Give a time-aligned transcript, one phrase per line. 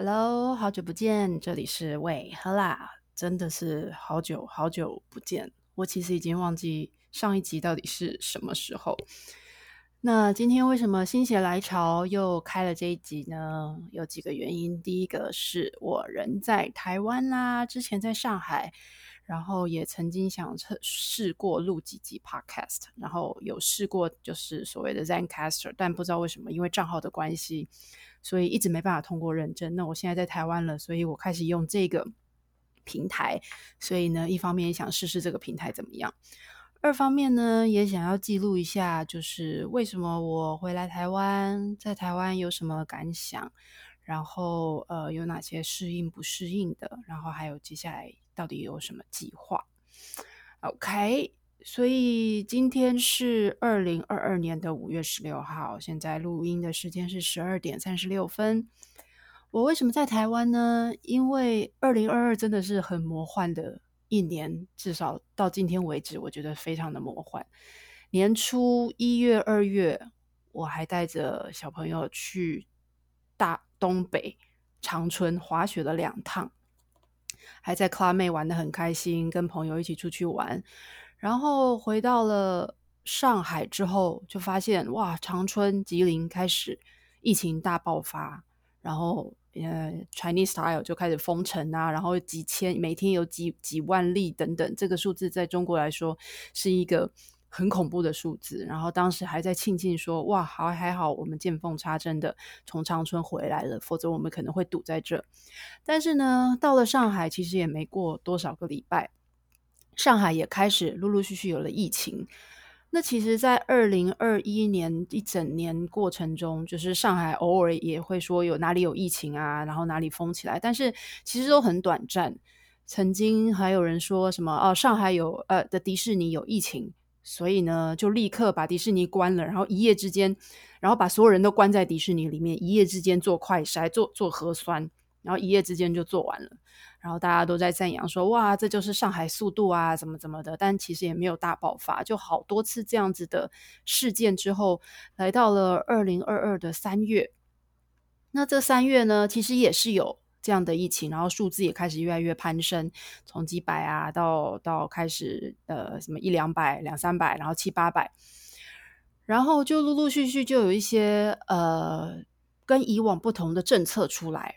[0.00, 8.96] Hello，好久不见，这里是喂喝啦，真的是好久好久不见，我其实已经忘记上一集到底是什么时候。
[10.02, 13.76] 那今天为什么心血来潮又开了这一集呢？
[13.90, 18.72] 有几个原因，第一个是我人在台湾啦，之前在上海，
[19.24, 27.68] 然后也曾经想测试过录几集 Podcast，然后有试过就是所谓的 ZenCaster，但不知道为什么，因为账号的关系。
[28.22, 29.74] 所以一直没办法通过认证。
[29.74, 32.06] 那我现在在台湾了，所以我开始用这个
[32.84, 33.40] 平台。
[33.80, 36.12] 所以呢，一方面也想试试这个平台怎么样；
[36.80, 43.52] 二方面呢，也想要记录一下，就是为什么我回来台湾，在台湾有什么感想，
[44.02, 49.66] 然后呃有哪些适应不适应的，然后还有接下来到底有什么计划。
[50.60, 51.32] OK。
[51.70, 58.66] 所以今天是二零二二年的五月十六号，现在录音的时间是十二点三十六分。
[59.50, 60.94] 我为什么在台湾呢？
[61.02, 67.46] 因为二零二二真的是很魔幻的一年，至少到今天为止，我觉得非常的魔幻。
[68.12, 70.00] 年初一月、二月，
[70.52, 72.66] 我还带着小朋友去
[73.36, 74.38] 大东北
[74.80, 76.50] 长春滑雪了两趟，
[77.60, 80.64] 还在 Club 妹玩的很开心，跟朋友一起出去玩。
[81.18, 86.78] 然后回到了上海之后，就发现哇，长春、吉林开始
[87.20, 88.44] 疫情大爆发，
[88.80, 96.16] 然后呃，Chinese style 就开始封城啊，然后几千每天有几几万例等等，这个数字在中国来说
[96.54, 97.10] 是一个
[97.48, 98.64] 很恐怖的数字。
[98.66, 105.24] 然后当时还在庆幸说，哇，好还好，我们见缝插针的从长春回来了，否则我们可能会堵在这。
[105.84, 109.10] 但是呢，到了上海，其实也没过多少个礼拜。
[109.98, 112.26] 上海也开始陆陆续续有了疫情。
[112.90, 122.34] 那其实，在二零二一年一整年过程中，就是上海偶尔也会说有哪里有疫情啊，然后哪里封起来，但是其实都很短暂。
[122.86, 130.34] 曾经还有人说什么哦，上海有呃的迪士尼有疫情，所以呢就立刻把迪士尼关了，然后一夜之间，
[130.80, 136.52] 然后把所有人都关在迪士尼里面，一夜之间做快筛、做做核酸，然后一夜之间就做完了。
[137.00, 143.50] 然后大家都在赞扬说：“哇，这就是上海速度啊，怎么怎么的。”但其实也没有大爆发，就好多次这样子的
[143.84, 144.80] 事件之后，
[145.16, 147.30] 来到了二零二二的三月。
[148.32, 152.90] 那这三月呢，其实也是有这样的疫情，然后数字也开始越来越攀升，
[153.24, 158.10] 从几百啊，到到开始呃什么一两百、两三百，然后七八百，
[159.24, 162.22] 然后就陆陆续续就有一些呃
[162.66, 164.56] 跟以往不同的政策出来。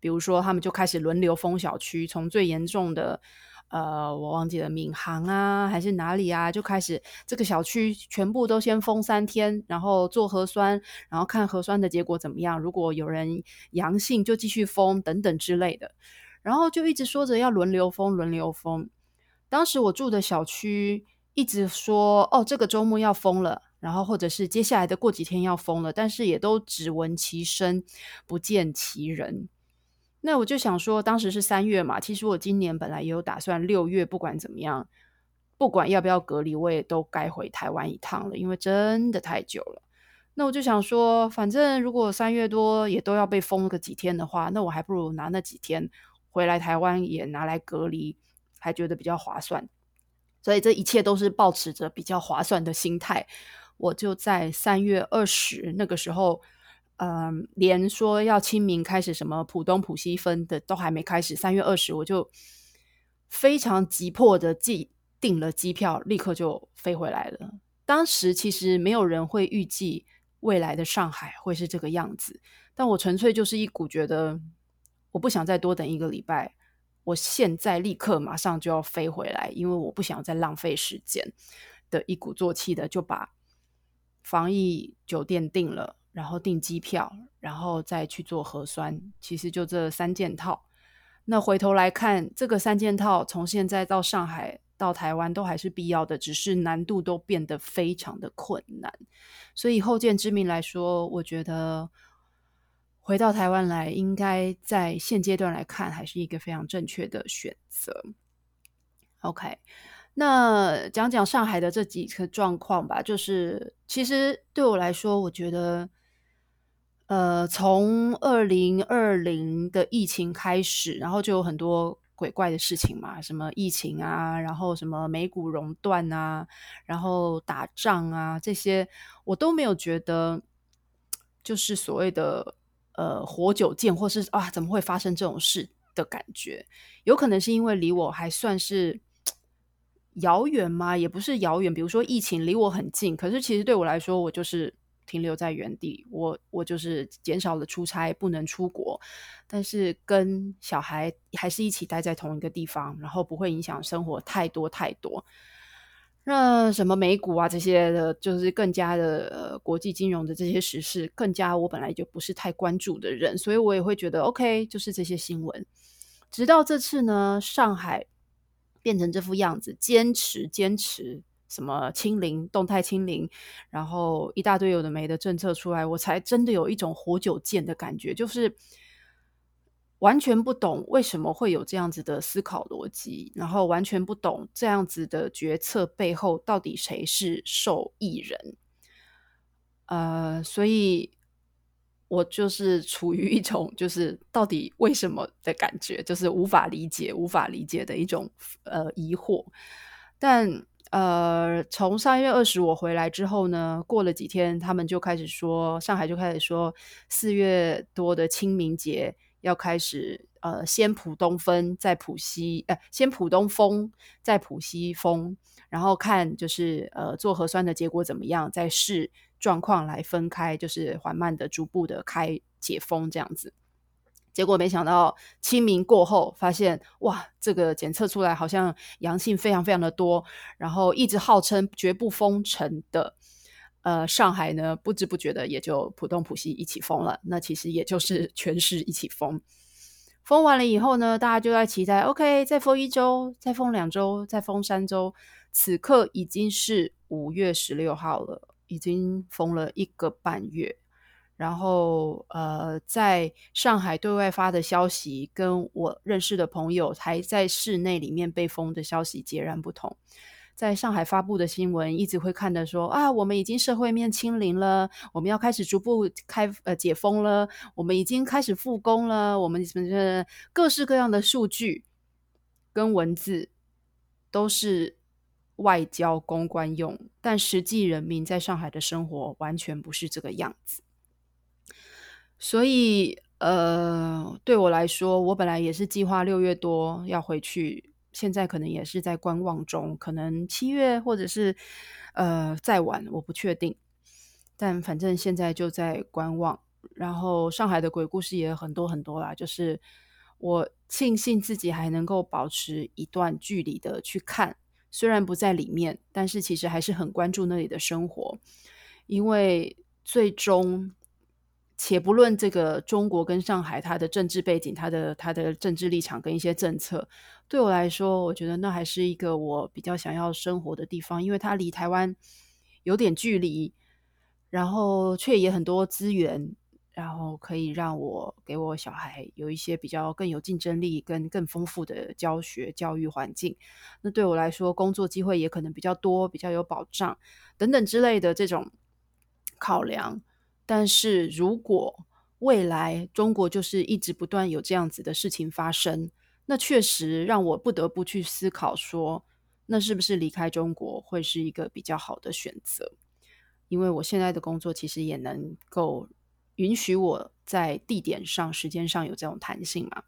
[0.00, 3.20] 比如说，他们就开始轮流封小区，从最严重的，
[3.68, 12.60] 呃，我忘记了闵行啊，还是哪里啊，就开始这个小区全部都先封三天，然后做核酸，然后看核酸的结果怎么样。
[12.60, 13.42] 如果有人
[13.72, 15.92] 阳性，就继续封等等之类的。
[16.40, 18.88] 然后就一直说着要轮流封，轮流封。
[19.50, 21.04] 当时我住的小区
[21.34, 27.82] 一直说，哦，这个周末要封了，然后或者是接下来的过几天要封了，但是也都只闻其声，
[28.26, 29.48] 不见其人。
[30.20, 34.88] 那我就想说，当时是三月嘛，其实我今年本来也有打算六月，不管怎么样，
[35.56, 39.80] 不管要不要隔离，我也都该回台湾一趟了，因为真的太久了。
[40.34, 45.88] 那我就想说，反正如果三月多也都要被封个几天的话，那我还不如拿那几天
[46.30, 48.16] 回来台湾也拿来隔离，
[48.58, 49.68] 还觉得比较划算。
[50.42, 53.24] 所以这一切都是保持着比较划算的心态，
[53.76, 56.42] 我就在三月二十那个时候。
[56.98, 62.28] 嗯，连说要清明开始什么浦东浦西分的都还没开始，三月二十我就
[63.28, 67.60] 非常急迫的记订了机票，立刻就飞回来了。
[67.84, 70.06] 当时其实没有人会预计
[70.40, 72.40] 未来的上海会是这个样子，
[72.74, 74.40] 但我纯粹就是一股觉得
[75.12, 76.56] 我不想再多等一个礼拜，
[77.04, 81.32] 我现在立刻马上就要飞回来，因为我不想再浪费时间
[81.90, 83.30] 的一鼓作气的就把
[84.20, 85.94] 防疫酒店订了。
[86.18, 90.64] 然后订机票，然后再去做核酸，其实就这三件套。
[91.26, 98.92] 那回头来看，这个三件套从现在到上海到台湾都还是必要的，只是难度都变得非常的困难。
[99.54, 101.88] 所以后见之明来说，我觉得
[102.98, 108.04] 回到台湾来，应该在现阶段来看，还是一个非常正确的选择。
[109.20, 109.56] OK。
[110.14, 115.88] 那讲讲上海的这几个状况吧，就是其实对我来说，我觉得。
[117.08, 126.46] 呃，从二零二零的疫情开始，然后就有很多鬼怪的事情嘛，什么疫情啊，然后什么美股熔断啊，
[126.84, 128.86] 然后打仗啊，这些
[129.24, 130.42] 我都没有觉得，
[131.42, 132.54] 就是所谓的
[132.92, 136.66] 呃活久见，或是啊怎么会发生这种事的感觉。
[137.04, 139.00] 有可能是因为离我还算是
[140.16, 140.94] 遥远吗？
[140.94, 141.72] 也不是遥远。
[141.72, 144.74] 比如说疫情离我很近，可是其实对我来说，我就是
[145.08, 146.06] 停留在原地。
[146.10, 149.00] 我我就是减少了出差，不能出国，
[149.48, 155.24] 但是跟小孩还是一起待在同一个地方，然后不会影响生活太多太多。
[156.24, 165.66] 那什么美股啊这些的，就是更加的国际金融的这些时事，更加我本来就不是太关注的人，所以我也会觉得 OK，就是这些新闻。
[166.30, 168.04] 直到这次呢，上海
[168.82, 173.28] 变成这副样子，坚持坚持什么清零、动态清零，
[173.70, 178.54] 然后一大堆有的没的政策出来，我才真的有一种活久见的感觉，就是。
[180.00, 188.56] 完全不懂为什么会有这样子的思考逻辑，然后完全不懂这样子的决策背后到底谁是受益人，
[189.86, 191.10] 呃，所以
[192.06, 198.30] 我就是处于一种就是到底为什么的感觉，就是无法理解、无法理解的一种
[198.62, 199.44] 呃疑惑。
[200.20, 206.74] 但呃，从三月二十我回来之后呢，过了几天，他们就开始说，上海就开始说
[207.08, 209.16] 四月多的清明节。
[209.40, 215.36] 要开始呃，先浦东分，再浦西，呃，先浦东封，再浦西封，
[215.68, 223.52] 然后看就是呃，做核酸的结果怎么样，再视状况来分开，就是缓慢的、逐步的开解封这样子。
[224.38, 230.24] 结果没想到清明过后，发现哇，这个检测出来好像阳性非常非常的多，
[230.58, 233.16] 然后一直号称绝不封城的。
[233.82, 237.18] 呃，上海呢，不知不觉的也就浦东、浦西一起封了。
[237.24, 239.40] 那其实也就是全市一起封。
[240.22, 245.12] 封完了以后呢，大家就在期待，OK，再封一周，再封两周，再封三周。
[245.50, 250.76] 此刻已经是五月十六号了，已经封了一个半月。
[251.38, 259.96] 然后，呃，在上海对外发的消息，跟我认识的朋友还在室内里面被封的消息截然不同。
[260.56, 271.84] 在上海发布的新闻，一直会看的说啊，我们已经社会面清零了，我们要开始逐步开呃解封了，我们已经开始复工了，我们什么各式各样的数据
[272.72, 273.48] 跟文字
[274.32, 274.96] 都是
[275.54, 280.82] 外交公关用，但实际人民在上海的生活完全不是这个样子。
[282.38, 287.92] 所以呃，对我来说，我本来也是计划六月多要回去。
[288.10, 291.54] 现在可能也是在观望中，可能七月或者是
[292.14, 293.76] 呃再晚，我不确定。
[294.56, 296.58] 但反正现在就在观望。
[296.94, 299.80] 然后上海的鬼故事也很多很多啦，就是
[300.38, 304.56] 我庆幸自己还能够保持一段距离的去看，
[304.90, 308.38] 虽然不在里面，但是其实还是很关注那里的生活，
[309.06, 310.92] 因为最终。
[311.80, 317.08] 且不论这个中国跟上海，它的政治背景、它的它的政治立场跟一些政策，
[317.46, 322.16] 对我来说，我觉得那还是一个我比较想要生活的地方，因为它离台湾
[322.82, 323.72] 有点距离，
[324.50, 326.56] 然后却也很多资源，
[326.90, 333.56] 然后可以让我给我小孩有一些比较更有竞争力、跟更丰富的教学教育环境。
[334.02, 337.16] 那对我来说，工作机会也可能比较多、比较有保障
[337.56, 338.72] 等等之类的这种
[339.58, 340.20] 考量。
[340.68, 342.04] 但是如果
[342.40, 346.10] 未来中国就是一直不断有这样子的事情发生，
[346.44, 349.24] 那确实让我不得不去思考说，
[349.64, 352.92] 那是不是离开中国会是一个比较好的选择？
[353.68, 356.06] 因为我现在的工作其实也能够
[356.56, 360.02] 允许我在地点上、时间上有这种弹性嘛。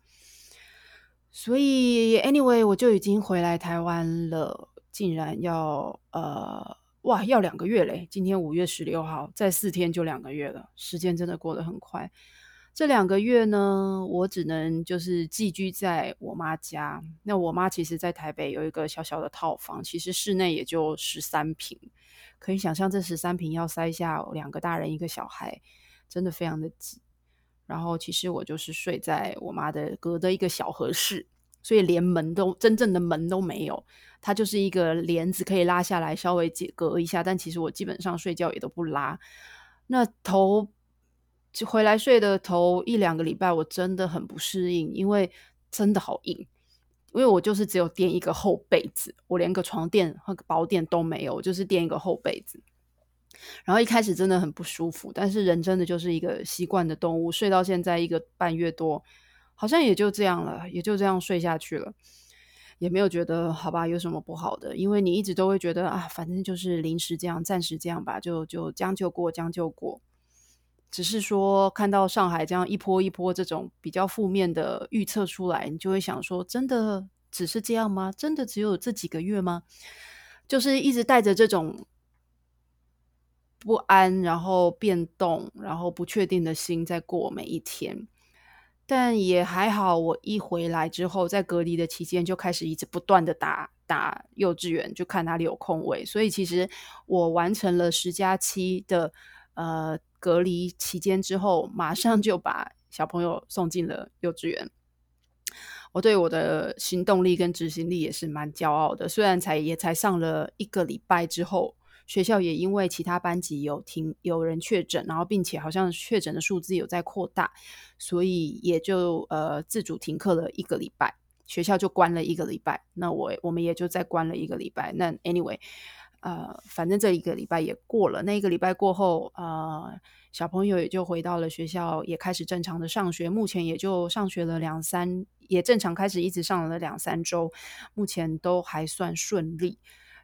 [1.31, 6.80] 所以，anyway，我就已经回来台湾了，竟然要呃。
[7.03, 8.07] 哇，要两个月嘞！
[8.11, 12.11] 今天五月十六号，再四天就两个月了，时间真的过得很快。
[12.75, 17.03] 这两个月呢，我只能就是寄居在我妈家。
[17.23, 21.79] 那我妈其实在台北有一个小小的套房，其实室内也就十三平，
[22.39, 25.63] 可以想象这十三平要塞下两个大人一个小孩，
[26.07, 27.01] 真的非常的挤。
[27.67, 31.27] 然后其实我就是睡在我妈的隔的一个小合室。
[31.63, 33.85] 所以连门都真正的门都没有，
[34.21, 39.19] 它就是一个帘子可以拉下来稍微解隔一下，但其实我基本上睡觉也都不拉。
[39.89, 40.69] 那头
[41.67, 45.31] 回来睡的头一两个礼拜，我真的很不适应，因为
[45.71, 46.47] 真的好硬。
[47.13, 52.63] 因为我就是只有垫一个厚被子，我连个床垫和薄垫都没有，就是垫一个厚被子。
[53.65, 59.03] 然后一开始真的很不舒服，但是人真的就是一个习惯的动物，睡到现在一个半月多。
[59.61, 61.93] 好像也就这样了，也就这样睡下去了，
[62.79, 64.75] 也没有觉得好吧，有什么不好的？
[64.75, 70.01] 因为你一直都会觉得啊，反正就是临时这样，暂时这样吧，就就将就过，将就过。
[70.91, 78.11] 只是说看到上海这样一波一波这种比较负面的预测出来，你就会想说：真的只是这样吗？
[78.17, 79.65] 真的只有这几个月吗？
[80.49, 81.85] 就是一直带着这种
[83.59, 88.09] 不安，然后变动，然后不确定的心在过每一天。
[88.93, 96.05] 但也还好，我一回来之后，在隔离的期间就开始一直不断的打打幼稚园，就看哪里有空位。
[96.05, 96.69] 所以其实
[97.07, 99.13] 我完成了十加七的
[99.55, 104.69] 呃隔离期间之后，马上就把小朋友送进了幼稚园。
[105.93, 111.77] 我对我的行动力跟执行力也是蛮骄傲的，虽然才也才上了一个礼拜之后。
[112.11, 117.53] 学校也因为其他班级有停有人确诊，然后并且好像确诊的数字有在扩大，
[118.01, 121.15] 所以也就呃自主停课了一个礼拜，
[121.47, 122.83] 学校就关了一个礼拜。
[122.95, 124.93] 那我我们也就再关了一个礼拜。
[124.93, 125.57] 那 anyway，
[126.19, 128.25] 呃，反正这一个礼拜也过了。
[128.25, 130.01] 那一个礼拜过后，呃，
[130.33, 133.31] 小朋友也就回到了学校，也开始正常的上学。
[133.31, 137.53] 目前也就上学了两三，也正常开始一直上了两三周，
[137.95, 139.79] 目前都还算顺利。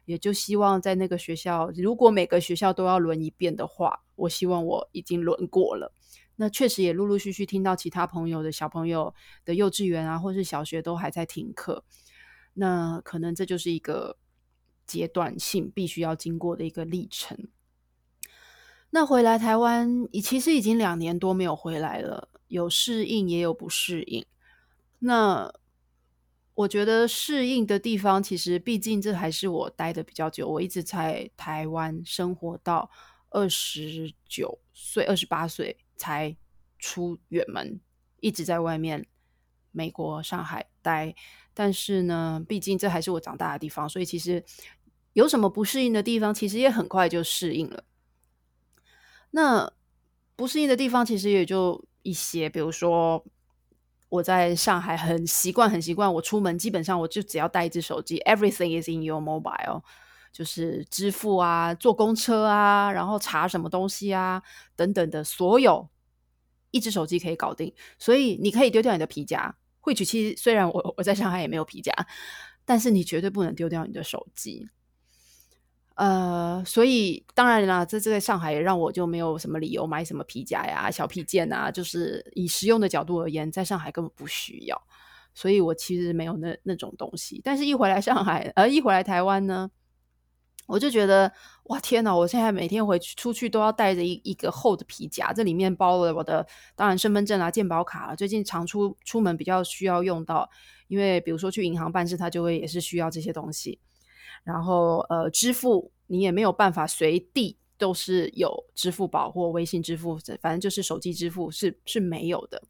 [0.07, 5.93] 也就希望在那个学校，如果每个学校都要轮一遍的话，我希望我已经轮过了。
[6.37, 11.83] 那确实也陆陆续续听到其他朋友的小朋友的幼稚园啊，或是小学都还在停课。
[12.53, 14.17] 那可能这就是一个
[14.85, 17.49] 阶段性必须要经过的一个历程。
[18.91, 24.25] 那回来台湾，其实已经两年多没有回来了，有适应也有不适应。
[24.99, 25.53] 那
[26.57, 30.49] 我觉得适应的地方，其实毕竟这还是我待的比较久。
[30.49, 32.89] 我一直在台湾生活到
[33.29, 36.35] 二十九岁、二十八岁才
[36.79, 37.79] 出远门，
[38.21, 39.05] 一直在外面
[39.71, 41.13] 美国上海待。
[41.53, 44.43] 但是呢，毕竟这还是我长大的地方，所以其实
[45.13, 47.83] 有什么不适应的地方，其实也很快就适应了。
[49.29, 49.71] 那
[50.35, 53.23] 不适应的地方，其实也就一些，比如说。
[54.09, 56.13] 我在上海很习惯，很习惯。
[56.13, 59.81] 我出门基本上我就只要带一只手机，Everything is in your mobile，
[60.31, 64.41] 就是支付啊、坐公车啊、然后查什么东西啊
[64.75, 65.89] 等等的，所有
[66.71, 67.73] 一只手机可以搞定。
[67.99, 71.91] 所以你可以丢掉你的皮夹，汇取器虽然我我在上海也没有皮夹，
[72.63, 74.69] 但是你绝对不能丢掉你的手机。
[75.97, 84.79] 呃，所以当然啦，这这在上海也让我就没有什么理由买什么皮夹呀、小皮件啊，就是以实用的角度而言，在上海根本不需要，
[85.33, 87.41] 所以我其实没有那那种东西。
[87.43, 89.71] 但是一回来上海，呃，一回来台湾呢，
[90.67, 92.15] 我就觉得哇天哪！
[92.15, 98.15] 我现在每天回去出去都要带着一一个厚的皮夹，这里面包了我的当然身份证啊、健保卡。
[98.15, 100.47] 最近常出出门比较需要用到，
[100.89, 103.79] 因为比如说去银行办事，它就会也是需要这些东西。
[104.47, 112.63] 然后，呃，支付你也没有办法随地都是有支付宝或微信支付，反正就是手机支付是是没有的。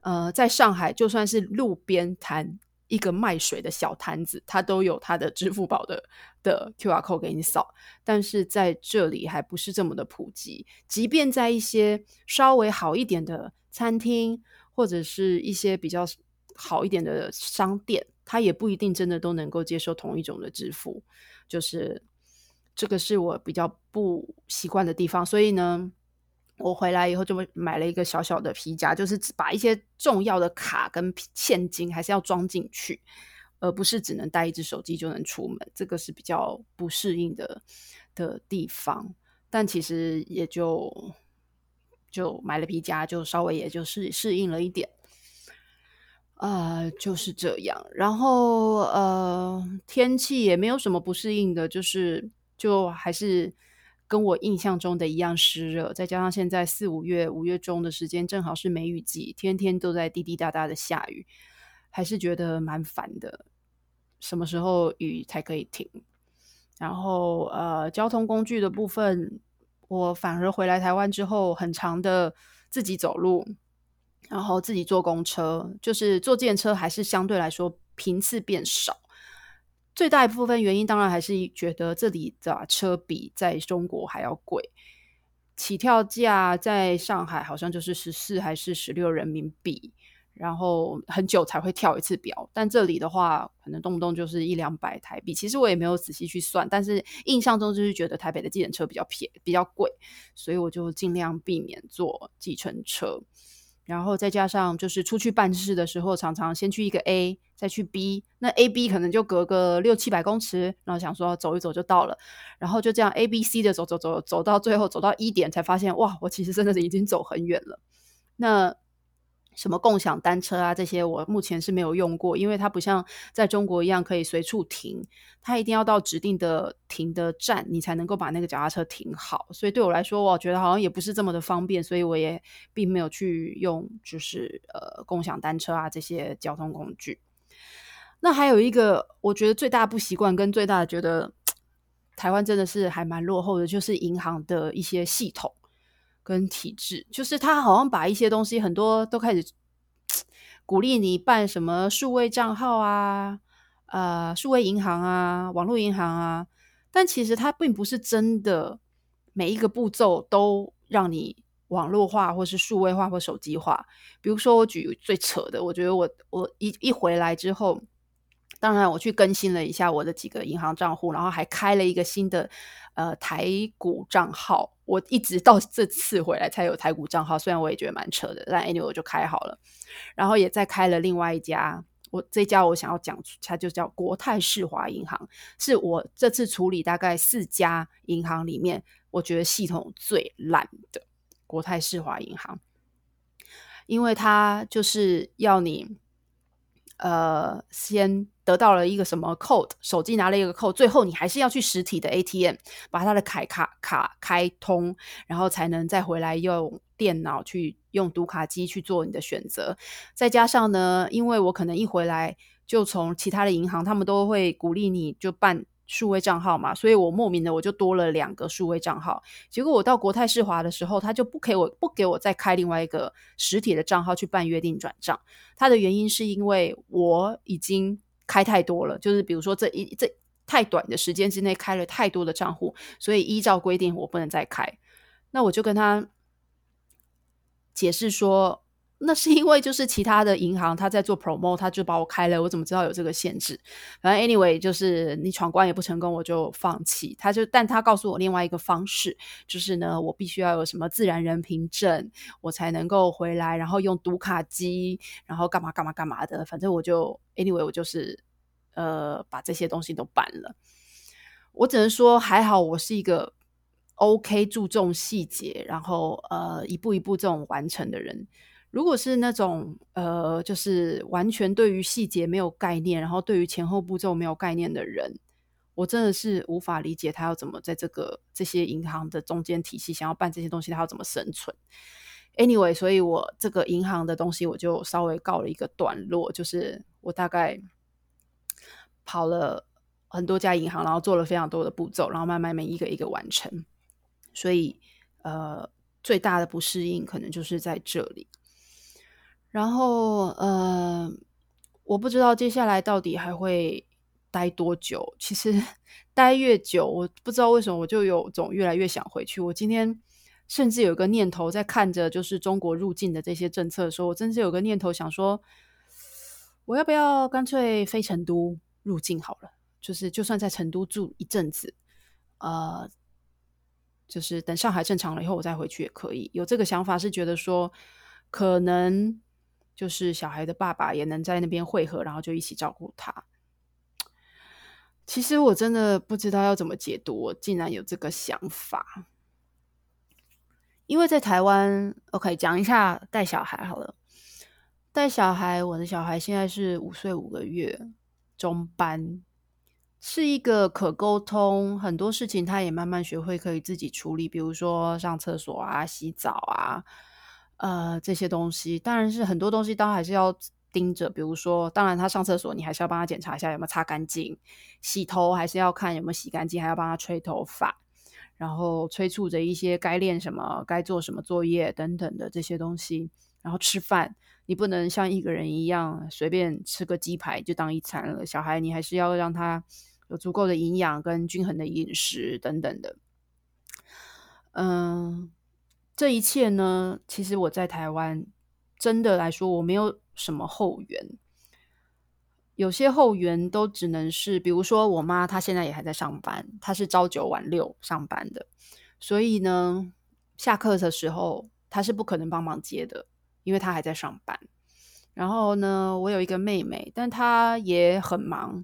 [0.00, 6.02] 呃，在上海，就算是路边摊一个卖水的小摊子，它都有它的支付宝的
[6.42, 7.74] 的 Q R code 给你扫。
[8.02, 14.42] 但是在这里还不是这么的普及，即便在一些稍微好一点的餐厅，
[14.74, 16.06] 或者是一些比较
[16.54, 18.06] 好一点的商店。
[18.26, 21.02] 他也不一定真的都能够接受同一种的支付，
[21.48, 22.02] 就是
[22.74, 25.24] 这个是我比较不习惯的地方。
[25.24, 25.90] 所以呢，
[26.58, 33.00] 我回来以后就买了一个小小的皮夹，就是把一些重要的卡跟现金还是要装进去，
[33.60, 35.58] 而不是只能带一只手机就能出门。
[35.72, 37.62] 这个是比较不适应的
[38.12, 39.14] 的地方，
[39.48, 41.14] 但其实也就
[42.10, 44.88] 就买了皮夹，就稍微也就适适应了一点。
[46.38, 47.86] 呃，就是这样。
[47.94, 53.54] 然后呃，天气也没有什么不适应的，就是就还是
[54.06, 55.92] 跟我印象中的一样湿热。
[55.92, 61.26] 再加上现在四五月五月中的时间，正好是梅雨季，天天都在滴滴答答的下雨，
[61.90, 63.46] 还是觉得蛮烦的。
[64.20, 65.88] 什么时候雨才可以停？
[66.78, 69.40] 然后呃，交通工具的部分，
[69.88, 72.34] 我反而回来台湾之后，很长的
[72.68, 73.46] 自己走路。
[74.28, 79.00] 然后自己坐公车，就是坐电车，还是相对来说频次变少。
[79.94, 84.70] 最大一部分原因，当然还是觉得这里的车比在中国还要贵。
[85.56, 89.90] 起跳价在上海好像就是十四还是十六人民币，
[90.34, 92.50] 然后很久才会跳一次表。
[92.52, 95.32] 但这里的话，可能动不动就是一两百台币。
[95.32, 99.90] 其实我也没有仔细去算，但是印象中就是觉得台北的计程车比较便比较贵，
[100.34, 103.22] 所以我就尽量避免坐计程车。
[103.86, 112.18] 然后再加上就是出去办事的时候，常常先去一个 A，再去 B，那 A、B 可能就隔个六七百公尺，然后想说走一走就到了，
[112.58, 117.78] 然后就这样 A、B、C 的走走走走到最后走到一点，才发现哇，我其实真的是已经走很远了。
[118.36, 118.74] 那
[119.56, 125.02] 什么共享单车啊，这些我目前是没有用过，因为它不像在中国一样可以随处停，
[125.42, 129.48] 它一定要到指定的停的站，你才能够把那个脚踏车停好。
[129.50, 132.40] 所以对我来说，我觉得好像也不是这么的方便，所以我也
[132.72, 137.20] 并没有去用，就是呃共享单车啊这些交通工具。
[138.20, 141.32] 那还有一个，我觉得最大不习惯跟最大的觉得
[142.14, 145.52] 台湾真的是还蛮落后的，就是银行的一些系统。
[146.26, 149.52] 跟体制，就是他好像把一些东西很多都开始
[150.64, 153.38] 鼓励你办什么数位账号啊，
[153.86, 156.48] 呃，数位银行啊，网络银行啊，
[156.90, 158.80] 但其实它并不是真的
[159.32, 161.36] 每一个步骤都让你
[161.68, 163.86] 网络化，或是数位化或手机化。
[164.20, 167.80] 比如说，我举最扯的，我觉得我我一一回来之后。
[168.66, 172.50] 当然，我去更新了一下我的几个银行账户，然后还开了一个新的
[172.94, 173.46] 呃台
[173.78, 174.72] 股账号。
[174.84, 179.56] 我一直到这次回来才有台股账号，虽然我也觉得蛮扯的，但 anyway 我就开好了。
[180.16, 185.28] 然后也再开了另外一家，我这家我想要讲，它就叫国泰世华银行，
[185.60, 188.82] 是我这次处理大概四家银行里面，
[189.12, 191.02] 我觉得系统最烂的
[191.46, 192.58] 国泰世华银行，
[193.86, 195.96] 因为它就是要你
[196.98, 198.26] 呃先。
[198.46, 202.54] 得到了一个什么 code，手机拿了一个 code，最后你还是要去实体的 ATM
[202.92, 204.94] 把他的卡卡卡开通，
[205.26, 209.76] 然后才能再回来用电脑去用读卡机去做你的选择。
[210.14, 212.36] 再加上呢，因为我可能一回来
[212.68, 215.66] 就从其他的银行，他们都会鼓励你就办。
[215.86, 219.22] 数位账号嘛，所以我莫名的我就多了两个数位账号。
[219.48, 225.18] 结果我到国泰世华的时候，他就不给我不给我再开另外一个实体的账号去办约定转账。
[225.56, 230.12] 他的原因是因为我已经开太多了，就是比如说这一这
[230.46, 234.78] 太短的时间之内开了太多的账户，所以依照规定我不能再开。
[235.30, 236.08] 那我就跟他
[237.72, 238.65] 解释说。
[238.98, 243.60] 那是因为就是其他的银行他在做 promo，他就把我开了，我怎么知道有这个限制？
[244.00, 247.14] 反正 anyway 就是你闯关也不成功，我就放弃。
[247.18, 249.14] 他就但他告诉我另外一个方式，
[249.46, 256.42] 就是呢，我必须要有什么自然人凭证，我才能够回来，然后用读卡机，然后干嘛干嘛干嘛的。
[256.46, 258.18] 反正我就 anyway 我就是
[258.72, 260.54] 呃把这些东西都办了。
[261.52, 263.34] 我只能说还好，我是一个
[263.96, 268.26] OK 注重细节，然后呃一步一步这种完成的人。
[268.70, 275.18] 如果是那种呃，就是完全对于细节没有概念，然后对于前后步骤没有概念的人，
[275.74, 281.56] 我真的是无法理解他要怎么在这个这些银行的中间体系想要办这些东西，他要怎么生存
[282.36, 287.58] ？Anyway，所以我这个银行的东西我就稍微告了一个段落，就是我大概
[289.06, 289.66] 跑了
[290.08, 293.64] 很多家银行，然后做了非常多的步骤，然后慢慢每一个一个完成。
[294.34, 294.78] 所以
[295.22, 295.70] 呃，
[296.02, 298.26] 最大的不适应可能就是在这里。
[299.56, 301.10] 然后，呃，
[301.84, 303.86] 我不知道接下来到底还会
[304.30, 305.14] 待多久。
[305.18, 305.50] 其实
[306.12, 309.40] 待越久，我不知道为什么我就有种越来越想回去。
[309.40, 309.98] 我今天
[310.46, 315.40] 甚至有个念头，在看着就是中国入境的这些政策的时候，我真是有个念头想说，
[316.66, 319.52] 我要不要干脆飞成都入境好了？
[319.80, 321.72] 就是就算在成都住一阵子，
[322.40, 322.90] 呃，
[324.06, 326.30] 就是等上海正常了以后，我再回去也可以。
[326.34, 327.72] 有这个想法是觉得说
[328.30, 329.18] 可能。
[329.76, 333.24] 就是小孩的爸爸也能在那边汇合，然后就一起照顾他。
[335.06, 339.06] 其实我真的不知道要怎么解读，我竟然有这个想法。
[340.86, 343.94] 因为在台湾，OK，讲一下带小孩好了。
[344.92, 347.88] 带小孩，我的小孩现在是五岁五个月，
[348.38, 349.20] 中班，
[350.00, 356.84] 是一个可沟通，很多事情他也慢慢学会可以自己处理，比如说上厕所啊、洗澡啊。
[357.58, 360.36] 呃，这些东西当然是很多东西，当然还是要
[360.70, 361.08] 盯着。
[361.08, 364.36] 比如说，当然他上厕所，你还是要帮他检查一下有没有擦干净；
[364.82, 367.80] 洗头还是要看有没有洗干净，还要帮他吹头发，
[368.36, 373.10] 然后催促着一些该练什么、该做什么作业等等的这些东西。
[373.40, 378.26] 然后吃饭，你不能像一个人一样随便吃个鸡排就当一餐了。
[378.26, 379.64] 小孩，你还是要让他
[380.08, 382.96] 有足够的营养跟均衡的饮食等等的。
[384.52, 385.30] 嗯。
[385.96, 388.26] 这一切呢，其实我在台湾
[388.78, 391.18] 真的来说，我没有什么后援。
[392.54, 398.46] 有些后援都只能是，比如说我妈，她现在也还在上班，她是朝九晚六上班的，
[399.00, 399.90] 所以呢，
[400.36, 403.06] 下课的时候她是不可能帮忙接的，
[403.42, 404.38] 因为她还在上班。
[405.14, 408.62] 然后呢，我有一个妹妹，但她也很忙。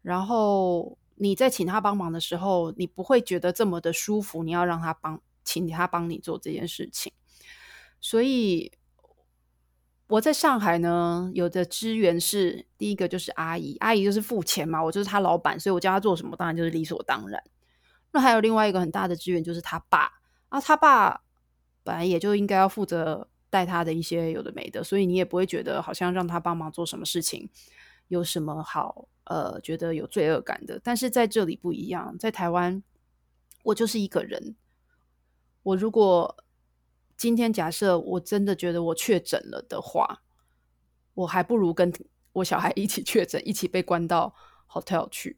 [0.00, 4.42] 然后你在请她帮忙的时候，你不会觉得这么的舒服。
[4.42, 7.12] 你要让她帮，请他帮你做这件事情。
[8.00, 8.72] 所以
[10.06, 17.42] 我在上海呢，有的资源是第一个就是阿姨，阿姨就是付钱嘛，我就是他老板，所以我叫他做什么，当然就是理所当然。
[18.12, 21.22] 那还有另外一个很大的资源就是他爸啊，他爸
[21.82, 23.28] 本来也就应该要负责。
[23.52, 27.50] 带他的一些有的没的，所以你也不会觉得好像让他帮忙做什么事情
[28.06, 30.80] 有什么好呃觉得有罪恶感的。
[30.84, 32.80] 但是在这里不一样，在台湾
[33.64, 34.54] 我就是一个人。
[35.62, 36.36] 我如果
[37.16, 40.22] 今天假设我真的觉得我确诊了的话，
[41.12, 41.92] 我还不如跟
[42.32, 44.34] 我小孩一起确诊，一起被关到
[44.68, 45.36] hotel 去。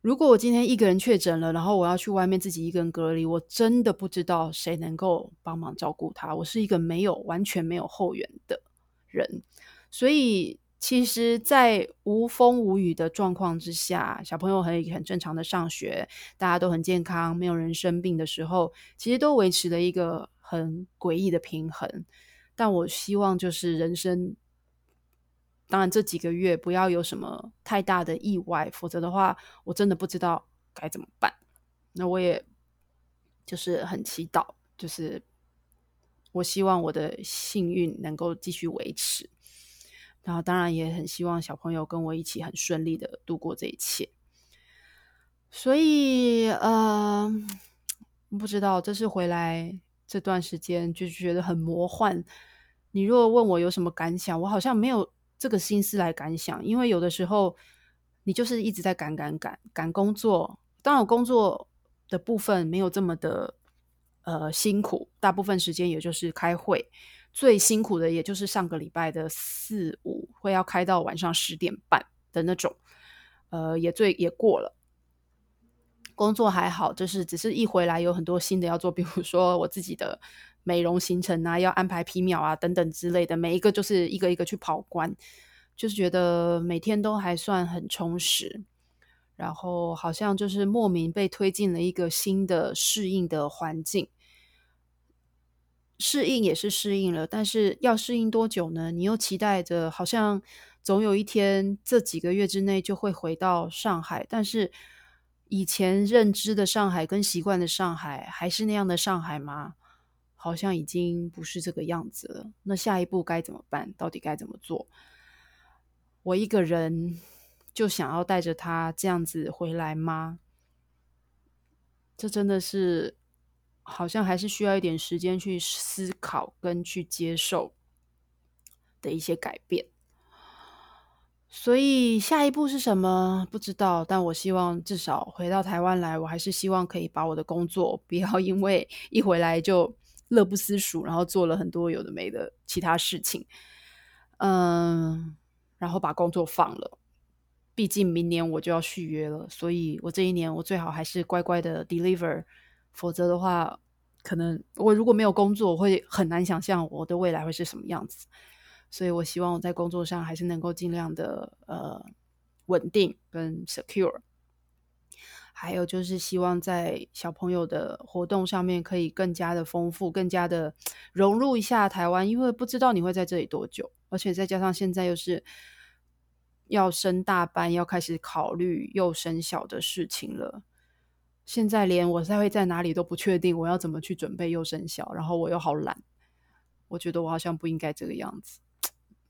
[0.00, 6.34] 如果我今天一个人确诊了，然后我要去外面自己一个人隔离，我真的不知道谁能够帮忙照顾他。
[6.36, 8.62] 我是一个没有完全没有后援的
[9.08, 9.42] 人，
[9.90, 22.06] 所以其实，在无风无雨的状况之下，小朋友很很正常的上学，大家都很健康，没有人生病的时候，其实都维持了一个很诡异的平衡。
[22.56, 24.34] 但我希望就是人生。
[25.68, 31.32] 当然，这几个月不要有什么太大的意外，否则的话，我真的不知道该怎么办。
[31.92, 32.42] 那我也
[33.44, 35.22] 就是很祈祷，就是
[36.32, 39.28] 我希望我的幸运能够继续维持。
[40.30, 44.08] 然后，当然也很希望小朋友跟我一起很顺利的度过这一切。
[45.50, 47.28] 所以，呃，
[48.38, 52.24] 不知道这是回来这段时间就觉得很魔幻。
[52.92, 55.12] 你如果问我有什么感想，我好像没有。
[55.40, 57.56] 这个心思来感想，因为有的时候
[58.24, 61.66] 你就是一直在赶赶赶赶工作，当然工作
[62.10, 63.54] 的部分没有这么的
[64.24, 66.90] 呃辛苦，大部分时间也就是开会，
[67.32, 72.76] 最辛苦的也就是上个礼拜的四五会要开到晚上十点半的那种，
[73.50, 74.74] 呃也最也过了，
[76.14, 80.20] 工作还好，就是只是一回来有很多新的要做，比如说我自己的。
[80.62, 85.16] 美容行程啊，要安排皮秒啊，等等之类的，每一个就是一个一个去跑关，
[85.74, 88.62] 就是觉得每天都还算很充实，
[89.36, 94.06] 然后好像就是莫名被推进了一个新的适应的环境，
[96.00, 98.90] 适应也是适应了，但是要适应多久呢？
[98.90, 100.42] 你又期待着好像
[100.82, 104.72] 总有一天这几个月之内就会回到上海，但是
[105.48, 109.74] 以前认知的上海跟习惯的上海还是那样的上海吗？
[110.34, 112.50] 好像已经不是这个样子了。
[112.62, 113.92] 那下一步该怎么办？
[113.98, 114.88] 到底该怎么做？
[116.22, 117.18] 我一个人
[117.74, 120.38] 就想要带着他这样子回来吗？
[122.16, 123.16] 这真的是
[123.90, 127.74] 好像还是需要一点时间去思考跟去接受
[129.02, 129.84] 的一些改变。
[131.48, 133.46] 所以下一步是什么？
[133.50, 134.04] 不知道。
[134.04, 139.94] 但我希望至少回到台湾来，我还是希望可以把我的工作不要因为一回来就。
[140.30, 143.44] 乐不思蜀，然后做了很多有的没的其他事情，
[144.36, 145.36] 嗯，
[145.76, 146.98] 然后把工作放了。
[147.74, 152.44] 毕竟明年我就要续约了，所以我这一年我最好还是乖乖的 deliver，
[152.92, 153.78] 否则的话，
[154.22, 158.26] 可能我如果没有工作，我会很难想象我的未来会是什么样子。
[158.90, 162.04] 所以我希望我在工作上还是能够尽量的呃
[162.66, 164.20] 稳定跟 secure。
[165.52, 170.74] 还有就是希望在小朋友的活动上面可以更加的丰富，更加的
[171.12, 175.44] 融入一下台湾，因为不知道你会在这里多久，而且再加上现在又是
[176.68, 180.62] 要升大班，要开始考虑又升小的事情了。
[181.50, 186.00] 现在连我在会在哪里都不确定，我要怎么去准备又生小，然后我又好懒，
[186.86, 188.60] 我觉得我好像不应该这个样子。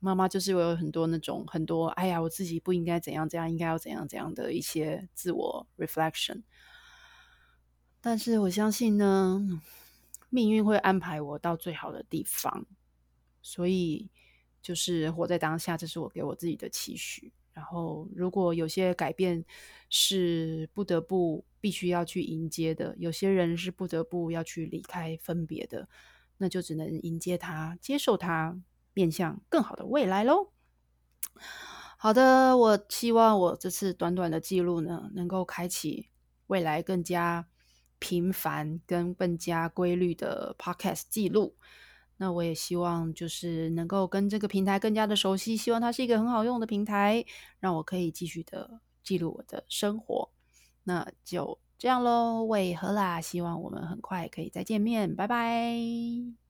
[0.00, 6.42] 妈妈就是有很多那种很多，哎呀，我自己不应该怎样怎样，应该要怎样怎样的一些自我 reflection。
[8.02, 9.40] 但是我相信呢，
[10.28, 12.66] 命运会安排我到最好的地方，
[13.40, 14.10] 所以
[14.60, 17.32] 就是活在当下，这是我给我自己的期许。
[17.52, 19.44] 然后，如果有些改变
[19.88, 25.88] 是不得不必须要去迎接的，有些人是不得不要去离开分别的，
[26.38, 28.60] 那就只能迎接他，接受他。
[28.92, 30.50] 面向更好的未来喽。
[31.96, 36.08] 好的，我希望我这次短短的记录呢，能够开启
[36.48, 37.46] 未来更加
[38.00, 41.54] 频繁跟更加规律的 podcast 记录。
[42.22, 47.24] 那我也希望就是能够跟这个平台更加的熟悉，希望它是一个很好用的平台，
[47.60, 50.28] 让我可以继续的记录我的生活。
[50.84, 56.49] 那就这样喽，喂，何啦，希望我们很快可以再见面，拜拜。